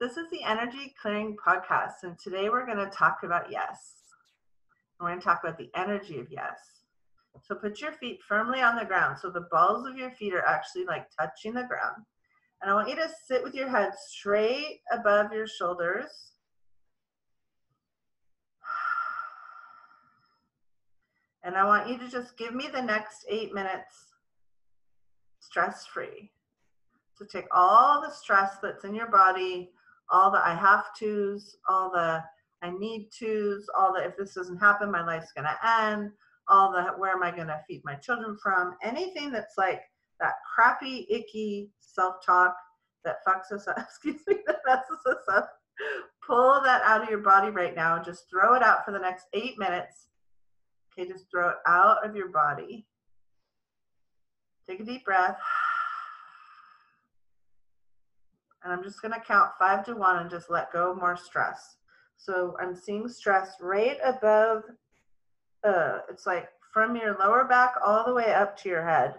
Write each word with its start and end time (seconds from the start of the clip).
this 0.00 0.16
is 0.16 0.28
the 0.32 0.42
Energy 0.42 0.92
Clearing 1.00 1.36
Podcast, 1.36 2.02
and 2.02 2.18
today 2.18 2.48
we're 2.48 2.66
going 2.66 2.78
to 2.78 2.90
talk 2.90 3.18
about 3.22 3.48
yes. 3.48 3.94
We're 4.98 5.06
going 5.06 5.20
to 5.20 5.24
talk 5.24 5.44
about 5.44 5.56
the 5.56 5.70
energy 5.76 6.18
of 6.18 6.26
yes. 6.32 6.58
So 7.44 7.54
put 7.54 7.80
your 7.80 7.92
feet 7.92 8.18
firmly 8.28 8.60
on 8.60 8.74
the 8.74 8.84
ground 8.84 9.18
so 9.20 9.30
the 9.30 9.46
balls 9.52 9.86
of 9.86 9.96
your 9.96 10.10
feet 10.10 10.34
are 10.34 10.44
actually 10.44 10.84
like 10.84 11.06
touching 11.16 11.54
the 11.54 11.62
ground. 11.62 12.04
And 12.60 12.72
I 12.72 12.74
want 12.74 12.88
you 12.88 12.96
to 12.96 13.08
sit 13.28 13.44
with 13.44 13.54
your 13.54 13.68
head 13.68 13.92
straight 13.94 14.80
above 14.90 15.32
your 15.32 15.46
shoulders. 15.46 16.32
And 21.44 21.54
I 21.54 21.64
want 21.64 21.88
you 21.88 21.98
to 21.98 22.08
just 22.08 22.36
give 22.36 22.52
me 22.52 22.68
the 22.68 22.82
next 22.82 23.26
eight 23.28 23.54
minutes 23.54 24.12
stress 25.38 25.86
free. 25.86 26.32
So 27.22 27.38
take 27.38 27.46
all 27.52 28.00
the 28.00 28.10
stress 28.10 28.56
that's 28.60 28.84
in 28.84 28.96
your 28.96 29.06
body, 29.06 29.70
all 30.10 30.32
the 30.32 30.44
I 30.44 30.54
have 30.54 30.86
to's, 30.98 31.56
all 31.68 31.90
the 31.92 32.22
I 32.62 32.70
need 32.70 33.10
to's, 33.16 33.66
all 33.78 33.94
the 33.94 34.04
if 34.04 34.16
this 34.16 34.34
doesn't 34.34 34.58
happen, 34.58 34.90
my 34.90 35.06
life's 35.06 35.30
gonna 35.32 35.56
end, 35.64 36.10
all 36.48 36.72
the 36.72 36.82
where 36.98 37.12
am 37.12 37.22
I 37.22 37.30
gonna 37.30 37.60
feed 37.68 37.82
my 37.84 37.94
children 37.94 38.36
from, 38.42 38.74
anything 38.82 39.30
that's 39.30 39.56
like 39.56 39.82
that 40.18 40.34
crappy, 40.52 41.06
icky 41.10 41.70
self-talk 41.78 42.56
that 43.04 43.18
fucks 43.26 43.52
us 43.52 43.68
up, 43.68 43.78
excuse 43.78 44.22
me, 44.26 44.38
that 44.46 44.58
messes 44.66 45.06
us 45.06 45.22
up. 45.32 45.48
Pull 46.26 46.60
that 46.64 46.82
out 46.82 47.04
of 47.04 47.08
your 47.08 47.20
body 47.20 47.50
right 47.50 47.74
now. 47.74 48.02
Just 48.02 48.28
throw 48.28 48.54
it 48.54 48.62
out 48.62 48.84
for 48.84 48.90
the 48.90 48.98
next 48.98 49.26
eight 49.32 49.58
minutes. 49.58 50.08
Okay, 50.98 51.08
just 51.08 51.30
throw 51.30 51.50
it 51.50 51.56
out 51.66 52.04
of 52.04 52.16
your 52.16 52.28
body. 52.28 52.86
Take 54.68 54.80
a 54.80 54.84
deep 54.84 55.04
breath. 55.04 55.36
And 58.62 58.72
I'm 58.72 58.82
just 58.82 59.00
to 59.02 59.20
count 59.20 59.52
five 59.58 59.84
to 59.86 59.94
one 59.94 60.18
and 60.18 60.30
just 60.30 60.50
let 60.50 60.72
go 60.72 60.94
more 60.94 61.16
stress. 61.16 61.76
So 62.16 62.56
I'm 62.60 62.76
seeing 62.76 63.08
stress 63.08 63.56
right 63.60 63.98
above, 64.04 64.62
uh, 65.64 65.98
it's 66.08 66.26
like 66.26 66.48
from 66.72 66.96
your 66.96 67.16
lower 67.18 67.44
back 67.44 67.74
all 67.84 68.04
the 68.06 68.14
way 68.14 68.32
up 68.32 68.56
to 68.58 68.68
your 68.68 68.86
head. 68.86 69.14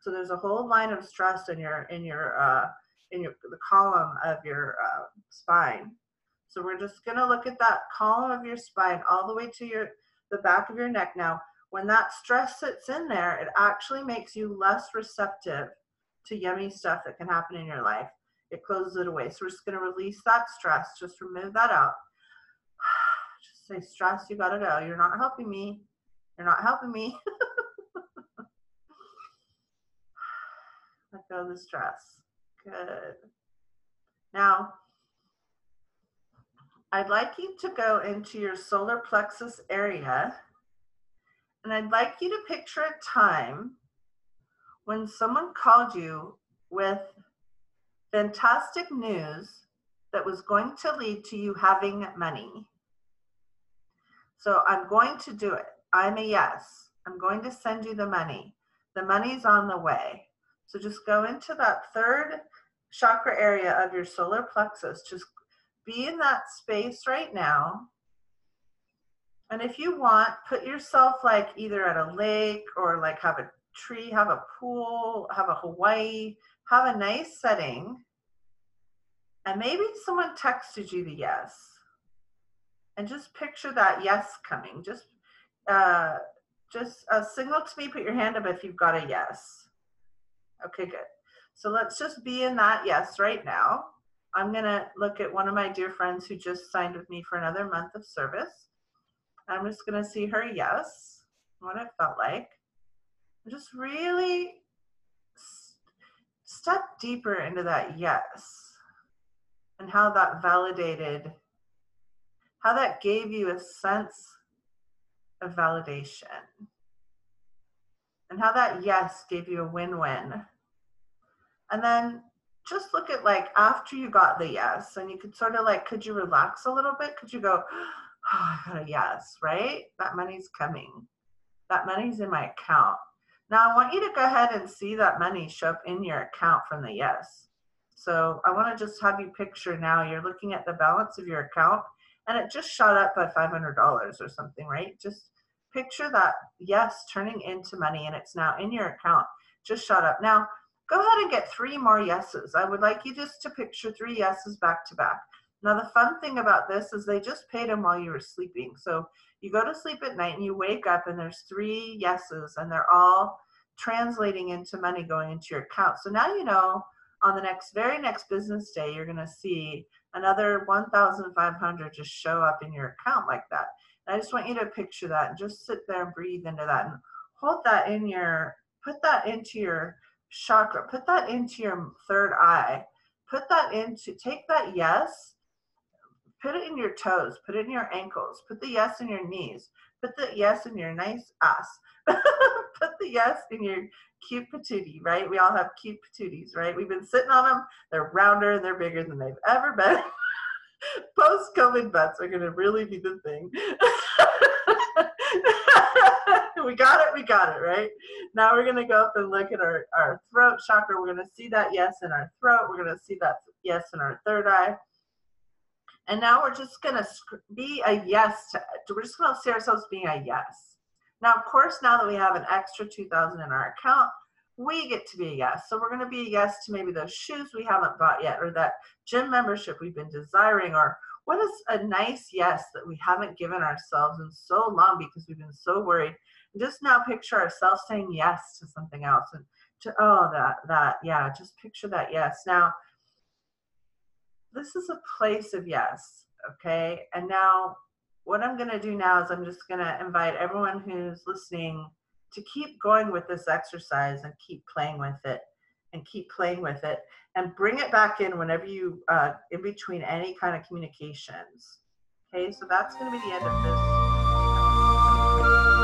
So 0.00 0.10
there's 0.10 0.30
a 0.30 0.36
whole 0.36 0.68
line 0.68 0.92
of 0.92 1.04
stress 1.04 1.48
in 1.48 1.58
your 1.58 1.82
in 1.90 2.04
your 2.04 2.38
uh, 2.40 2.66
in 3.12 3.22
your 3.22 3.34
the 3.42 3.58
column 3.68 4.12
of 4.24 4.38
your 4.44 4.76
uh, 4.84 5.04
spine. 5.30 5.92
So 6.48 6.62
we're 6.62 6.78
just 6.78 7.04
gonna 7.04 7.26
look 7.26 7.46
at 7.46 7.58
that 7.58 7.80
column 7.96 8.30
of 8.30 8.44
your 8.44 8.56
spine 8.56 9.02
all 9.08 9.26
the 9.26 9.34
way 9.34 9.50
to 9.58 9.66
your 9.66 9.90
the 10.30 10.38
back 10.38 10.70
of 10.70 10.76
your 10.76 10.88
neck. 10.88 11.14
Now, 11.16 11.40
when 11.70 11.86
that 11.88 12.12
stress 12.12 12.60
sits 12.60 12.88
in 12.88 13.08
there, 13.08 13.38
it 13.38 13.48
actually 13.56 14.02
makes 14.02 14.34
you 14.34 14.56
less 14.58 14.88
receptive 14.94 15.68
to 16.26 16.36
yummy 16.36 16.70
stuff 16.70 17.02
that 17.06 17.18
can 17.18 17.28
happen 17.28 17.56
in 17.56 17.66
your 17.66 17.82
life 17.82 18.08
it 18.50 18.62
closes 18.64 18.96
it 18.96 19.06
away. 19.06 19.28
So 19.30 19.38
we're 19.42 19.50
just 19.50 19.64
going 19.64 19.78
to 19.78 19.84
release 19.84 20.20
that 20.24 20.48
stress. 20.58 20.88
Just 20.98 21.20
remove 21.20 21.52
that 21.54 21.70
out. 21.70 21.92
Just 23.42 23.66
say, 23.68 23.80
stress, 23.80 24.24
you 24.30 24.36
got 24.36 24.50
to 24.50 24.58
go. 24.58 24.78
You're 24.78 24.96
not 24.96 25.18
helping 25.18 25.48
me. 25.48 25.82
You're 26.36 26.46
not 26.46 26.62
helping 26.62 26.90
me. 26.92 27.16
Let 31.12 31.28
go 31.30 31.42
of 31.42 31.48
the 31.48 31.58
stress. 31.58 32.20
Good. 32.64 33.14
Now, 34.32 34.74
I'd 36.92 37.08
like 37.08 37.32
you 37.38 37.54
to 37.60 37.70
go 37.70 38.00
into 38.00 38.38
your 38.38 38.56
solar 38.56 38.98
plexus 38.98 39.60
area 39.68 40.34
and 41.64 41.72
I'd 41.72 41.90
like 41.90 42.14
you 42.20 42.30
to 42.30 42.54
picture 42.54 42.82
a 42.82 42.94
time 43.06 43.72
when 44.84 45.06
someone 45.06 45.52
called 45.54 45.94
you 45.94 46.38
with 46.70 47.00
fantastic 48.12 48.90
news 48.90 49.66
that 50.12 50.24
was 50.24 50.40
going 50.42 50.74
to 50.82 50.96
lead 50.96 51.24
to 51.24 51.36
you 51.36 51.54
having 51.54 52.06
money. 52.16 52.66
So 54.38 54.62
I'm 54.66 54.88
going 54.88 55.18
to 55.18 55.32
do 55.32 55.52
it. 55.52 55.66
I'm 55.92 56.16
a 56.16 56.22
yes. 56.22 56.90
I'm 57.06 57.18
going 57.18 57.42
to 57.42 57.52
send 57.52 57.84
you 57.84 57.94
the 57.94 58.06
money. 58.06 58.54
The 58.94 59.02
money's 59.02 59.44
on 59.44 59.68
the 59.68 59.78
way. 59.78 60.24
So 60.66 60.78
just 60.78 61.06
go 61.06 61.24
into 61.24 61.54
that 61.54 61.92
third 61.92 62.40
chakra 62.90 63.38
area 63.38 63.72
of 63.72 63.92
your 63.92 64.04
solar 64.04 64.42
plexus. 64.52 65.02
Just 65.08 65.24
be 65.84 66.06
in 66.06 66.18
that 66.18 66.42
space 66.50 67.02
right 67.06 67.32
now. 67.34 67.88
And 69.50 69.62
if 69.62 69.78
you 69.78 69.98
want, 69.98 70.30
put 70.48 70.66
yourself 70.66 71.16
like 71.24 71.48
either 71.56 71.86
at 71.86 71.96
a 71.96 72.14
lake 72.14 72.64
or 72.76 73.00
like 73.00 73.20
have 73.20 73.38
a 73.38 73.50
tree, 73.74 74.10
have 74.10 74.28
a 74.28 74.42
pool, 74.58 75.28
have 75.34 75.48
a 75.48 75.54
Hawaii, 75.54 76.36
have 76.68 76.94
a 76.94 76.98
nice 76.98 77.40
setting, 77.40 78.04
and 79.46 79.58
maybe 79.58 79.82
someone 80.04 80.36
texted 80.36 80.92
you 80.92 81.04
the 81.04 81.14
yes. 81.14 81.56
And 82.98 83.08
just 83.08 83.32
picture 83.34 83.72
that 83.72 84.04
yes 84.04 84.26
coming. 84.46 84.82
Just 84.84 85.06
uh, 85.70 86.16
just 86.72 87.06
uh, 87.10 87.22
signal 87.22 87.62
to 87.62 87.70
me, 87.78 87.88
put 87.88 88.02
your 88.02 88.12
hand 88.12 88.36
up 88.36 88.46
if 88.46 88.62
you've 88.62 88.76
got 88.76 89.02
a 89.02 89.06
yes. 89.08 89.68
Okay, 90.66 90.84
good. 90.84 91.08
So 91.54 91.70
let's 91.70 91.98
just 91.98 92.24
be 92.24 92.42
in 92.42 92.56
that 92.56 92.84
yes 92.84 93.18
right 93.18 93.44
now. 93.44 93.84
I'm 94.34 94.52
to 94.52 94.86
look 94.96 95.20
at 95.20 95.32
one 95.32 95.48
of 95.48 95.54
my 95.54 95.68
dear 95.68 95.90
friends 95.90 96.26
who 96.26 96.36
just 96.36 96.70
signed 96.70 96.94
with 96.94 97.08
me 97.08 97.22
for 97.28 97.38
another 97.38 97.68
month 97.68 97.94
of 97.94 98.04
service. 98.04 98.67
I'm 99.48 99.66
just 99.66 99.86
going 99.86 100.02
to 100.02 100.08
see 100.08 100.26
her 100.26 100.44
yes, 100.44 101.22
what 101.60 101.76
it 101.76 101.88
felt 101.98 102.18
like. 102.18 102.50
Just 103.48 103.72
really 103.72 104.54
step 106.44 106.82
deeper 107.00 107.34
into 107.42 107.62
that 107.62 107.98
yes 107.98 108.72
and 109.78 109.88
how 109.88 110.10
that 110.10 110.42
validated, 110.42 111.32
how 112.60 112.74
that 112.74 113.00
gave 113.00 113.30
you 113.30 113.50
a 113.50 113.58
sense 113.58 114.36
of 115.40 115.54
validation 115.54 116.26
and 118.30 118.40
how 118.40 118.52
that 118.52 118.84
yes 118.84 119.24
gave 119.30 119.48
you 119.48 119.62
a 119.62 119.68
win-win. 119.68 120.42
And 121.70 121.82
then 121.82 122.22
just 122.68 122.92
look 122.92 123.08
at 123.08 123.24
like 123.24 123.48
after 123.56 123.96
you 123.96 124.10
got 124.10 124.38
the 124.38 124.48
yes 124.48 124.96
and 124.96 125.10
you 125.10 125.16
could 125.16 125.34
sort 125.34 125.54
of 125.54 125.64
like 125.64 125.86
could 125.86 126.04
you 126.04 126.12
relax 126.12 126.66
a 126.66 126.70
little 126.70 126.94
bit 126.98 127.16
could 127.16 127.32
you 127.32 127.40
go 127.40 127.62
yes 128.86 129.36
right 129.42 129.84
that 129.98 130.16
money's 130.16 130.48
coming 130.56 131.06
that 131.70 131.86
money's 131.86 132.20
in 132.20 132.30
my 132.30 132.50
account 132.50 132.98
now 133.50 133.70
I 133.70 133.74
want 133.74 133.94
you 133.94 134.00
to 134.00 134.14
go 134.14 134.24
ahead 134.24 134.50
and 134.52 134.68
see 134.68 134.94
that 134.96 135.18
money 135.18 135.48
show 135.48 135.70
up 135.70 135.82
in 135.86 136.04
your 136.04 136.22
account 136.22 136.62
from 136.68 136.82
the 136.82 136.92
yes. 136.92 137.48
So 137.94 138.40
I 138.44 138.52
want 138.52 138.76
to 138.76 138.84
just 138.84 139.00
have 139.02 139.18
you 139.18 139.32
picture 139.36 139.76
now 139.78 140.08
you're 140.08 140.22
looking 140.22 140.52
at 140.52 140.66
the 140.66 140.74
balance 140.74 141.18
of 141.18 141.26
your 141.26 141.40
account 141.40 141.82
and 142.28 142.36
it 142.36 142.50
just 142.52 142.70
shot 142.70 142.96
up 142.96 143.14
by 143.16 143.26
$500 143.26 143.74
or 143.76 144.28
something, 144.28 144.66
right? 144.66 144.98
Just 145.00 145.30
picture 145.72 146.10
that 146.12 146.34
yes 146.58 147.04
turning 147.12 147.40
into 147.40 147.78
money 147.78 148.06
and 148.06 148.14
it's 148.14 148.36
now 148.36 148.56
in 148.58 148.70
your 148.70 148.88
account, 148.88 149.26
just 149.64 149.86
shot 149.86 150.04
up. 150.04 150.18
Now 150.22 150.46
go 150.90 151.00
ahead 151.00 151.22
and 151.22 151.30
get 151.30 151.50
three 151.50 151.78
more 151.78 152.00
yeses. 152.00 152.54
I 152.54 152.68
would 152.68 152.80
like 152.80 153.00
you 153.04 153.14
just 153.14 153.40
to 153.42 153.50
picture 153.50 153.92
three 153.92 154.16
yeses 154.18 154.58
back 154.58 154.86
to 154.88 154.94
back. 154.94 155.20
Now 155.62 155.74
the 155.74 155.90
fun 155.92 156.20
thing 156.20 156.38
about 156.38 156.68
this 156.68 156.92
is 156.92 157.04
they 157.04 157.20
just 157.20 157.48
paid 157.50 157.68
them 157.68 157.82
while 157.82 157.98
you 157.98 158.10
were 158.10 158.20
sleeping. 158.20 158.74
So 158.76 159.08
you 159.40 159.50
go 159.50 159.64
to 159.64 159.74
sleep 159.74 159.98
at 160.04 160.16
night 160.16 160.34
and 160.34 160.44
you 160.44 160.56
wake 160.56 160.86
up 160.86 161.06
and 161.06 161.18
there's 161.18 161.44
three 161.48 161.96
yeses 161.98 162.54
and 162.56 162.70
they're 162.70 162.90
all 162.92 163.38
translating 163.76 164.50
into 164.50 164.80
money 164.80 165.02
going 165.02 165.32
into 165.32 165.48
your 165.50 165.62
account. 165.62 165.98
So 166.02 166.10
now 166.10 166.34
you 166.34 166.44
know 166.44 166.82
on 167.22 167.34
the 167.34 167.42
next 167.42 167.74
very 167.74 167.98
next 167.98 168.28
business 168.28 168.70
day 168.70 168.94
you're 168.94 169.04
going 169.04 169.16
to 169.16 169.26
see 169.26 169.84
another 170.14 170.62
1500 170.66 171.92
just 171.92 172.10
show 172.10 172.40
up 172.40 172.60
in 172.62 172.72
your 172.72 172.96
account 173.00 173.26
like 173.26 173.44
that. 173.50 173.66
And 174.06 174.14
I 174.14 174.18
just 174.18 174.32
want 174.32 174.48
you 174.48 174.54
to 174.54 174.66
picture 174.66 175.08
that 175.08 175.30
and 175.30 175.38
just 175.38 175.66
sit 175.66 175.80
there 175.88 176.04
and 176.04 176.14
breathe 176.14 176.46
into 176.46 176.64
that 176.64 176.86
and 176.86 176.94
hold 177.40 177.64
that 177.64 177.90
in 177.90 178.06
your 178.06 178.54
put 178.84 179.02
that 179.02 179.26
into 179.26 179.58
your 179.58 179.96
chakra, 180.30 180.86
put 180.88 181.04
that 181.06 181.28
into 181.28 181.62
your 181.62 181.92
third 182.06 182.32
eye. 182.40 182.84
Put 183.28 183.48
that 183.50 183.74
into 183.74 184.14
take 184.14 184.48
that 184.48 184.74
yes 184.74 185.34
Put 186.42 186.54
it 186.54 186.68
in 186.68 186.76
your 186.76 186.94
toes, 186.94 187.38
put 187.44 187.56
it 187.56 187.66
in 187.66 187.72
your 187.72 187.92
ankles, 187.92 188.42
put 188.46 188.60
the 188.60 188.68
yes 188.68 189.00
in 189.00 189.08
your 189.08 189.26
knees, 189.28 189.70
put 190.00 190.16
the 190.16 190.28
yes 190.34 190.66
in 190.66 190.78
your 190.78 190.94
nice 190.94 191.32
ass, 191.42 191.66
put 192.06 192.90
the 193.00 193.08
yes 193.08 193.40
in 193.50 193.62
your 193.62 193.88
cute 194.26 194.46
patootie, 194.52 195.00
right? 195.02 195.28
We 195.28 195.38
all 195.38 195.56
have 195.56 195.70
cute 195.80 195.98
patooties, 195.98 196.54
right? 196.54 196.76
We've 196.76 196.88
been 196.88 197.06
sitting 197.06 197.30
on 197.30 197.44
them, 197.44 197.64
they're 197.90 198.12
rounder 198.14 198.52
and 198.52 198.64
they're 198.64 198.78
bigger 198.78 199.02
than 199.02 199.18
they've 199.18 199.34
ever 199.48 199.72
been. 199.72 200.00
Post 201.18 201.56
COVID 201.56 201.90
butts 201.90 202.20
are 202.20 202.28
going 202.28 202.42
to 202.42 202.52
really 202.52 202.84
be 202.84 202.98
the 202.98 203.18
thing. 203.24 203.50
we 206.68 206.74
got 206.74 207.00
it, 207.00 207.14
we 207.14 207.22
got 207.22 207.56
it, 207.56 207.60
right? 207.60 207.88
Now 208.34 208.52
we're 208.52 208.70
to 208.70 208.84
go 208.84 209.04
up 209.04 209.14
and 209.16 209.30
look 209.30 209.52
at 209.52 209.60
our, 209.60 209.86
our 209.98 210.20
throat 210.30 210.58
chakra. 210.66 211.00
We're 211.00 211.14
to 211.14 211.24
see 211.34 211.48
that 211.48 211.72
yes 211.72 211.96
in 212.02 212.12
our 212.12 212.30
throat. 212.40 212.68
We're 212.68 212.84
to 212.84 212.98
see 213.02 213.16
that 213.22 213.36
yes 213.64 213.84
in 213.94 214.00
our 214.00 214.20
third 214.26 214.46
eye. 214.46 214.76
And 216.08 216.20
now 216.20 216.42
we're 216.42 216.54
just 216.54 216.80
to 216.82 217.06
be 217.54 217.82
a 217.86 218.02
yes. 218.06 218.50
To, 218.52 218.94
we're 218.94 219.02
just 219.02 219.16
to 219.18 219.36
see 219.42 219.50
ourselves 219.50 219.84
being 219.90 220.06
a 220.06 220.22
yes. 220.24 220.76
Now, 221.20 221.34
of 221.34 221.44
course, 221.44 221.78
now 221.82 221.98
that 221.98 222.06
we 222.06 222.14
have 222.14 222.36
an 222.36 222.46
extra 222.50 222.86
2000 222.86 223.40
in 223.40 223.52
our 223.52 223.74
account, 223.78 224.08
we 224.56 224.88
get 224.88 225.06
to 225.08 225.16
be 225.16 225.28
a 225.28 225.34
yes. 225.34 225.62
So 225.68 225.78
we're 225.78 225.90
to 226.00 226.06
be 226.06 226.20
a 226.20 226.30
yes 226.30 226.64
to 226.64 226.72
maybe 226.72 226.92
those 226.92 227.12
shoes 227.12 227.50
we 227.54 227.64
haven't 227.64 227.98
bought 227.98 228.22
yet, 228.22 228.38
or 228.40 228.50
that 228.52 228.72
gym 229.06 229.30
membership 229.30 229.78
we've 229.80 229.94
been 229.94 230.10
desiring, 230.10 230.74
or 230.74 230.96
what 231.26 231.44
is 231.44 231.50
a 231.68 231.84
nice 231.84 232.30
yes 232.32 232.64
that 232.74 232.86
we 232.86 232.98
haven't 233.04 233.36
given 233.36 233.62
ourselves 233.62 234.18
in 234.18 234.30
so 234.30 234.72
long 234.74 234.96
because 234.98 235.26
we've 235.28 235.38
been 235.38 235.52
so 235.52 235.84
worried. 235.84 236.14
And 236.54 236.62
just 236.62 236.82
now 236.82 237.00
picture 237.00 237.40
ourselves 237.40 237.82
saying 237.86 238.08
yes 238.12 238.58
to 238.58 238.66
something 238.66 239.04
else 239.04 239.28
and 239.34 239.44
to 239.82 239.94
oh 240.00 240.30
that 240.32 240.56
that 240.68 240.96
yeah, 241.04 241.28
just 241.36 241.58
picture 241.58 241.86
that 241.88 242.12
yes. 242.12 242.44
Now 242.46 242.72
this 244.52 244.76
is 244.76 244.90
a 244.90 245.00
place 245.18 245.54
of 245.54 245.66
yes, 245.66 246.24
okay? 246.52 247.02
And 247.14 247.28
now 247.28 247.76
what 248.24 248.42
I'm 248.42 248.56
going 248.56 248.70
to 248.70 248.80
do 248.80 248.94
now 248.94 249.22
is 249.22 249.30
I'm 249.30 249.44
just 249.44 249.66
going 249.68 249.80
to 249.80 249.98
invite 250.04 250.36
everyone 250.36 250.80
who's 250.80 251.22
listening 251.26 251.88
to 252.34 252.42
keep 252.52 252.80
going 252.80 253.10
with 253.10 253.26
this 253.28 253.48
exercise 253.48 254.22
and 254.24 254.32
keep 254.46 254.64
playing 254.66 254.98
with 254.98 255.16
it 255.24 255.40
and 255.92 256.06
keep 256.06 256.30
playing 256.30 256.60
with 256.60 256.84
it 256.84 257.00
and 257.36 257.56
bring 257.56 257.78
it 257.78 257.90
back 257.90 258.20
in 258.20 258.38
whenever 258.38 258.66
you 258.66 259.02
uh, 259.08 259.32
in 259.50 259.62
between 259.62 260.02
any 260.02 260.36
kind 260.38 260.54
of 260.54 260.66
communications 260.66 261.78
okay 262.34 262.52
so 262.52 262.66
that's 262.68 262.94
going 262.96 263.10
to 263.10 263.18
be 263.18 263.26
the 263.26 263.34
end 263.34 263.46
of 263.46 263.62
this 263.62 265.77